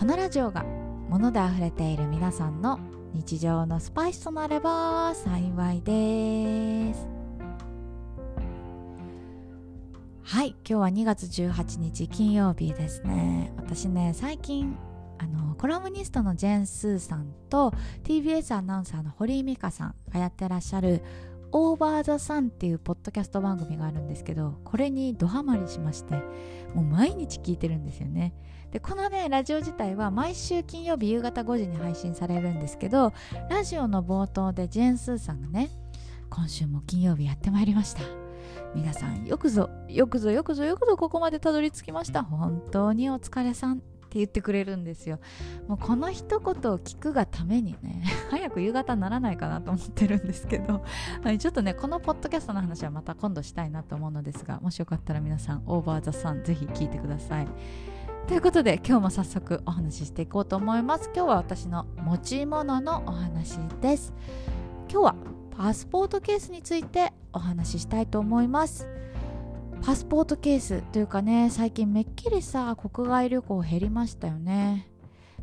[0.00, 0.64] このラジオが
[1.10, 2.80] 物であふれている皆さんの
[3.12, 7.06] 日常のスパイスとなれば幸いです。
[10.22, 13.52] はい今日は2月18日金曜日ですね。
[13.58, 14.74] 私ね最近
[15.18, 21.02] あのコラムニストのジェン・スーさんと TBS アナウンサーの堀井美香さんがやってらっしゃる
[21.52, 26.14] オーバーザサンっていうポッドキャスト番組があるんですけどこれにドハマりしまして
[26.74, 28.34] もう毎日聞いてるんですよね。
[28.70, 33.12] でこのねラジオ自体は毎週金曜日夕方5時に配信されるんですけど
[33.48, 35.70] ラジオの冒頭でジェーン・スーさんがね
[36.28, 38.02] 今週も金曜日やってまいりました。
[38.72, 42.22] 皆さんよくぞよくぞよくぞよくぞここまでたどり着きました。
[42.22, 43.82] 本当にお疲れさん。
[44.10, 45.20] って言ってくれるんですよ。
[45.68, 50.82] もうこの一言を聞くがためにね 早く夕方にならないかなと思ってるんですけど、
[51.22, 57.48] はい、ちょっとねこのポッドキャストの話はまた今度したいなと思うのですがもしよかったら皆さんオーバーザさんぜひ聞いてください。
[58.26, 61.10] ということで今日も早速お話ししていこうと思います。
[61.14, 64.12] 今日は私の持ち物のお話です。
[64.90, 65.14] 今日は
[65.56, 68.99] パスポートケースについてお話ししたいと思います。
[69.82, 74.86] パスポートケースというかね最近めっきりさ国外旅行減りましたよね。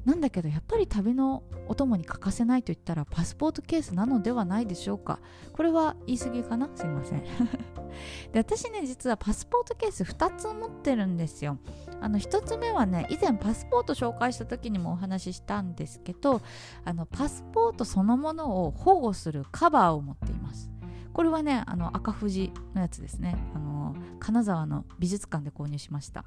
[0.05, 5.19] なんだけどやっぱり旅のお供に欠かせないと言ったらパスポートケースなのではないでしょうか。
[5.52, 6.69] これは言い過ぎかな？
[6.75, 7.23] すいません。
[8.31, 11.58] で私ね実はパスポートケース2つ持ってるんですよ。
[11.99, 16.41] あの1つ目はね以前パスポート紹介した時にもお話ししたんですけど
[16.85, 20.77] あのパスポートそのものを保護するカバーを持っています。
[21.17, 23.36] これはねあの赤富士のやつですね。
[23.55, 26.23] あの金沢の美術館で購入しました。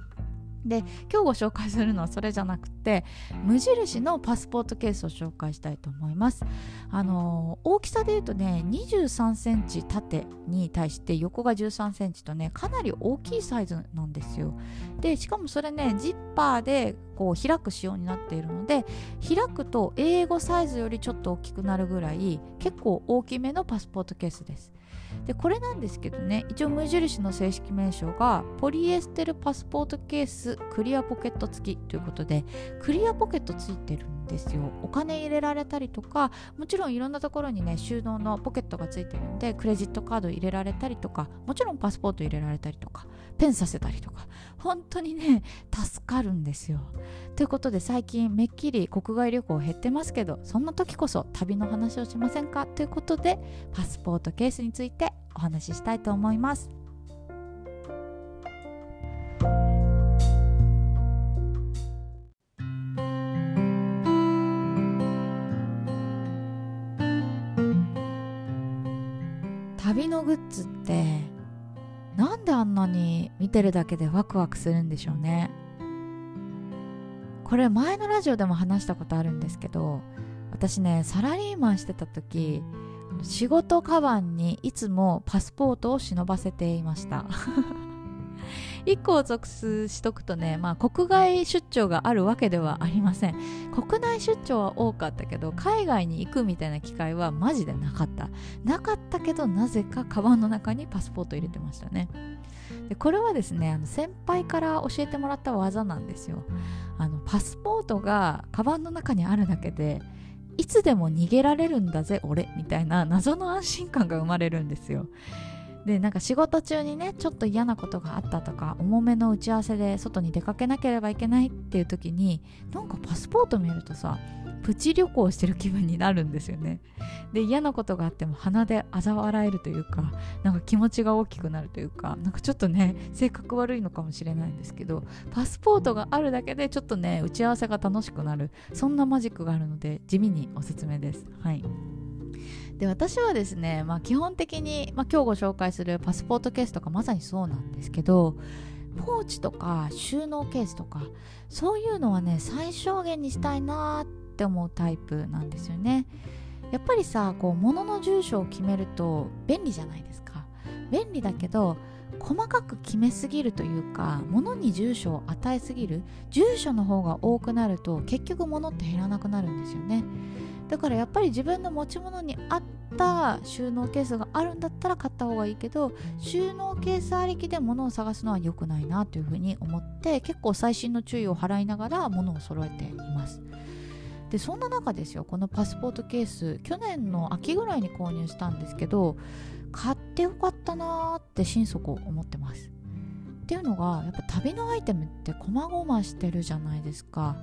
[0.64, 0.78] で
[1.10, 3.04] 今日ご紹介するのはそれじゃなくて
[3.44, 6.44] 無印のパスポートケースを紹介したいと思います。
[6.90, 14.58] あの大きさで言うとね23センチ縦に対して横が13センチとねかなり大きいサイズなんですよ。
[15.00, 18.84] でしかもそれねジッパーでこう開く仕様になっているので
[19.22, 24.72] 開くと英語サイズよりちょっと大きくなるぐらい結構大きめのパスポートケースです。
[25.26, 32.44] でこれなんですけどね一応無印の正式名称がポリエステルパスポートケースクリアポケット付きということで
[32.80, 34.70] クリアポケット付いてるんですよ。
[34.82, 44.26] お金入れられたりとかもちろんいろんなところにね収納のポケットが付いてるんでクレジットカード入れられたりとかもちろんパスポート入れられたりとかペンさせたりとか
[44.58, 45.42] 本当にね
[45.74, 46.80] 助かるんですよ。
[47.36, 52.66] ということで最近めっきり国外旅行減ってますけどそんな時こそ旅の話をしませんか？
[52.66, 53.38] ということで
[53.74, 56.79] パスポートケースについてお話ししたいと思います。
[70.22, 71.04] グッズって
[72.16, 75.50] なんであんなに見てるだけでワクワクするんでしょうね。
[77.44, 80.02] これ前のラジオでも話したことあるんですけど
[80.52, 82.62] 私ねサラリーマンしてた時
[83.22, 87.26] 仕事カバンにいつもパスポートを忍ばせていました。
[88.86, 89.46] 1個を属
[89.88, 93.34] しとくとね、まあ、国外出張があるわけではありません。
[93.72, 98.28] 国内出張は多かったけど海外に行くみたいな機会はマジでなかった。
[98.64, 102.08] なかったけどなぜかカバンの中にパスポート入れてましたね。
[102.88, 106.44] でこれはですねあの先輩から教えてもらった技なんですよ。
[106.98, 110.00] あのパスポートがカバンの中にあるだけで
[110.56, 115.06] いつでも逃げられるんだぜ俺みたいな謎の安心感が生まれるんですよ
[115.86, 122.42] でなんか仕事中にねちょっと嫌なことがあったとか重めの打ち合わせで外に出かけなければいけないっていう時に
[122.72, 124.18] なんかパスポート見るとさ
[124.62, 126.80] プチ旅行してる気分になるんですよね。
[127.32, 130.12] で嫌なことがあっても鼻で嘲笑えるというか
[130.42, 135.02] なんか気持ちが大きくなるというかなんかちょっとね性格悪いのかもしれないんですけど
[135.32, 138.50] パスポートがあるだけでちょっとね打ち合わせが楽しくなる。
[138.72, 141.24] そんなマジックがあるので地味におすすめです。
[141.40, 141.64] はい。
[142.80, 148.36] で私はですね、まあ、基本的に、まあ、今日ご紹介するパスポートケースとかまさにそうなんですけど
[149.04, 151.02] ポーチとか収納ケースとか
[151.50, 156.06] そういうのはね最小限にしたいなって思うタイプなんですよね。
[156.72, 160.46] やっぱりさこう物の住所を決めると便利じゃないですか。
[160.90, 161.76] 便利だけど
[162.20, 166.02] 細かく決めすぎるというか物に住所を与えすぎる。
[166.30, 170.04] 住所の方が多くなると結局物って減らなくなるんですよね。
[170.68, 172.62] だからやっぱり自分の持ち物に合っ
[172.96, 183.40] た収納ケースがあるんだったら買った方がいいけど収納ケースありきで物を探すのは良くないなというふうに思って結構細心の注意を払いながら物を揃えています。
[184.30, 189.16] でそんな中ですよこのパスポートケース去年の秋ぐらいに購入したんですけど
[189.72, 192.68] 買ってよかったなーって心底思ってます。
[192.68, 197.36] っていうのがやっぱ旅のアイテムって細々してるじゃないですか。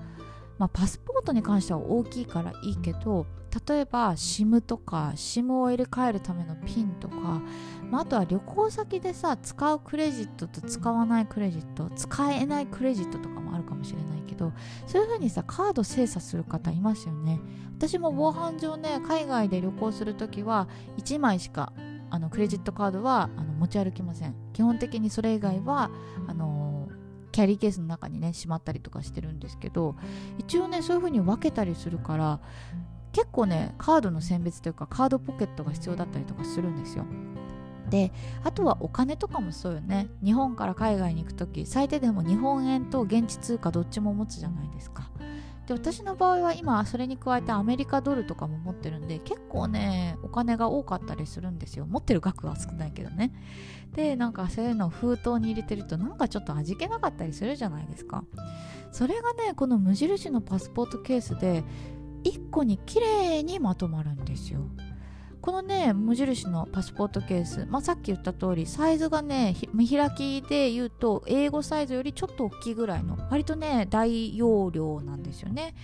[0.58, 3.26] まあ、パスポートに関しては大きいからいいけど
[3.68, 7.16] 例えば SIM とか SIM を入れ替えるためのピンとか、
[7.90, 14.52] まあ、あとは旅行先でさ使うクレジットと使わないクレジット使えないクレジットとかもあるかもしれないけど
[14.86, 17.40] そういう風にさカード精査する方いますよね。
[17.78, 20.68] 私も防犯上ね海外で旅行する時は
[20.98, 21.74] 1枚しか
[22.10, 24.36] あのクレジットカードはあの持ち歩きません。
[24.54, 25.90] 基本的にそれ以外は
[26.28, 26.67] あの
[27.38, 29.96] キャリーケースの中にねしまったりとかしてるんですけど
[30.40, 32.40] 一応ねそういう風に分けたりするから
[33.12, 37.06] 結構ねカードの選別というかカードポケットが必要だったりとかするんですよ。
[37.92, 38.12] で
[38.44, 40.08] あとはお金とかもそうよね。
[40.24, 45.12] 日本から海外に行く時最低でも日本円と現地通貨どっちも持つじゃないですか。
[45.68, 51.86] で私の場合は今それに加えてアメリカドルとかも持ってるんで結構ねお金が多かったりするんですよ。
[51.86, 53.34] 持ってる額は少ないけどね。
[53.94, 58.24] でなんかそういうのを封筒に入れてるとなんかちょっと味気なかったりするじゃないですか。
[58.94, 61.66] それがねこの無印のパスポートケースで
[62.24, 64.62] 1個に綺麗にまとまるんですよ。
[65.42, 75.76] このね無印のパスポートケース、まあ、さっき言った通りサイズがね見開きで言うと英語サイズよりちょっと大きいぐらいの割とね大容量なんですよね。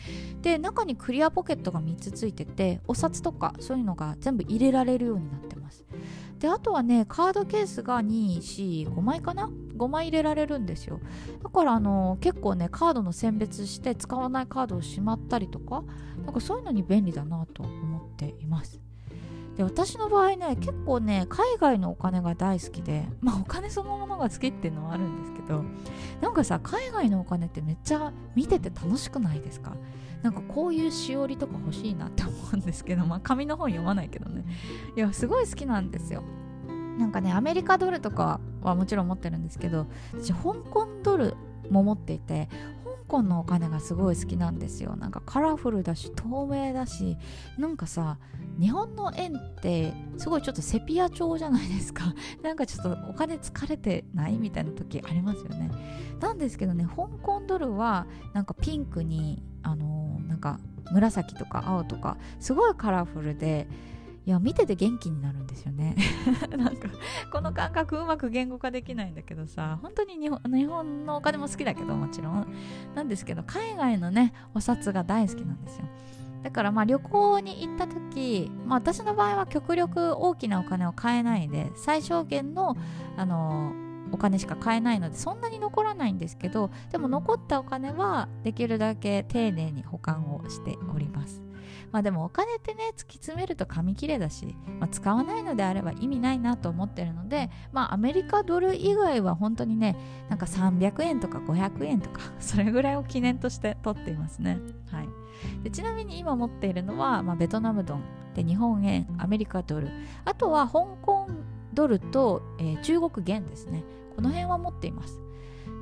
[0.41, 5.85] で中にクリアポケットが3つついててお札とかそういうのが全部入れられるようになってます。
[6.39, 10.99] であとはねカードケースが245枚かな？5枚入れられるんですよ。
[11.41, 15.83] だからあの結構ねカードの選別して使わないカードをしまったりとか
[16.25, 18.81] なんかそういうのに便利だなと思っています。
[19.57, 25.63] で私の場合ね結構ね海外のお金が大好きでまあお金そのものが好きっていうのはあるんですけど
[26.21, 29.75] なんかさ海外のお金ってめっちゃ見てて楽しくないですか？
[30.23, 34.45] なんかこういうしおりとか欲しいなって思うんですけどまあ紙の本読まないけどね。
[34.95, 36.23] いやすごい好きなんですよ。
[36.97, 41.35] なんかねアメリカドルとかはもちろん持ってるんですけど私香港ドル
[41.69, 42.49] も持っていて
[43.13, 44.95] 香港のお金がすごい好きなんですよ。
[44.95, 47.15] なんかカラフルだし透明だし
[47.59, 48.17] なんかさ
[48.59, 52.15] 日本の円ってすごいちょっとセピア調じゃないですか。
[52.41, 55.69] なんかちょっとお金疲れてないみたいな時ありますよね。
[56.19, 60.59] なんですけどね香港ドルはなんかピンクにあのー、なんか
[60.91, 63.67] 紫とか青とかすごいカラフルで
[64.25, 65.95] いや見てて元気になるんですよね。
[66.57, 66.87] なんか
[67.31, 72.47] この感覚うまく言語化できないんだけどさ本当に日本日本のお金も好きだけどもちろん。
[72.95, 75.85] なんですけど海外のねお札が大好きなんですよ。
[76.43, 82.75] だからまあ旅行に行った時、まあ、私の場合は極力大きなお金を買えないで最小限の、
[83.15, 83.73] あの
[84.11, 91.41] お金しか買えないのでそんなに残らないんですけどでも残ったお金はできるだけ丁寧に保管をしております。
[91.93, 99.95] まあでもお金ってね突き詰めると紙切れだし、まあ、使わないのであれば意味ないなと思ってるのでまあアメリカドル以外は本当にね
[100.27, 104.59] なんか300円とか500円とか それぐらいを記念として取っていますね。
[104.91, 105.09] はい。
[105.63, 108.03] でちなみに今持っているのは、まあ、ベトナムドン
[108.33, 109.89] で日本円アメリカドル。
[110.25, 111.27] あとは香港
[111.73, 113.83] ドルと、えー、中国元ですね。
[114.15, 115.22] この辺は持っています。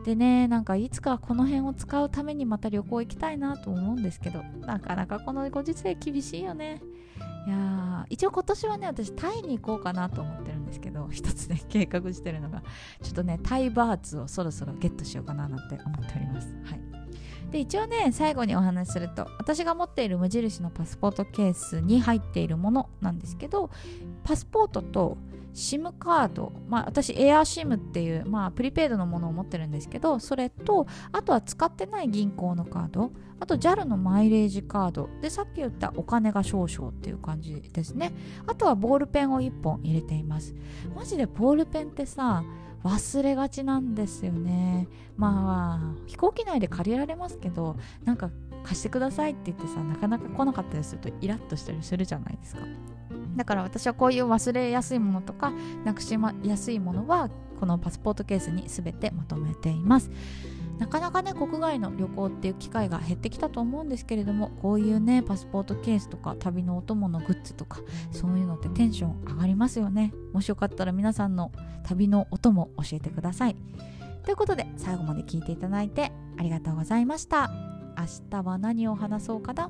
[0.05, 6.81] でねなんかいつかこの辺を使うためにまた旅行行きたいなと思うんですけどなかなかこのご時世厳しいよね。
[7.48, 12.62] いや一応今年はね私タイに行こうかなと思ってるんですけど 一つね計画してるのが
[13.01, 16.55] ちょっとねタイバーツをそろそろゲットしようかななんて思っております。
[16.63, 16.81] はい。
[17.51, 23.70] で一応ね最後にお話しすると私が持っている無印のパスポートケースに入っているものなんですけど
[24.24, 25.17] パスポートと
[25.53, 38.13] SIM カード、まあ、私エア SIM っていう、まあ、プリペイドのものを持ってるんですけどそれとあとは使ってない銀行のカードあと JAL のマイレージカードでさっき言ったお金が少々っていう感じですね。
[38.46, 40.53] あとはボールペンを1本入れています。
[40.96, 42.43] マジでボールペンってさ
[42.84, 44.88] 忘れがちなんですよね。
[45.17, 48.29] まあ飛行機内で借りられますけどなんか
[48.63, 52.62] 貸してくださいって言ってさなかなか来なかったりするとイラッとしたりするじゃないですか。
[53.36, 55.51] だから私はこういう忘れやすいものとか
[55.86, 60.12] なくしやすいものはこのパスポートケースに全てまとめています。
[60.80, 70.12] なかなかね国外の旅行っていう機会が減ってきたと思うんですけれどもこういうねパスポートケースとか旅のお供のグッズとかそういうのってテンション上がりますよね。
[70.34, 71.51] もしよかったら皆さんの
[71.84, 73.56] 旅のお供教えてください。
[74.24, 77.70] ということで最後まで聞いていただいてありがとうございました。
[78.01, 78.08] 明
[78.41, 79.70] 日は何を話そうかな？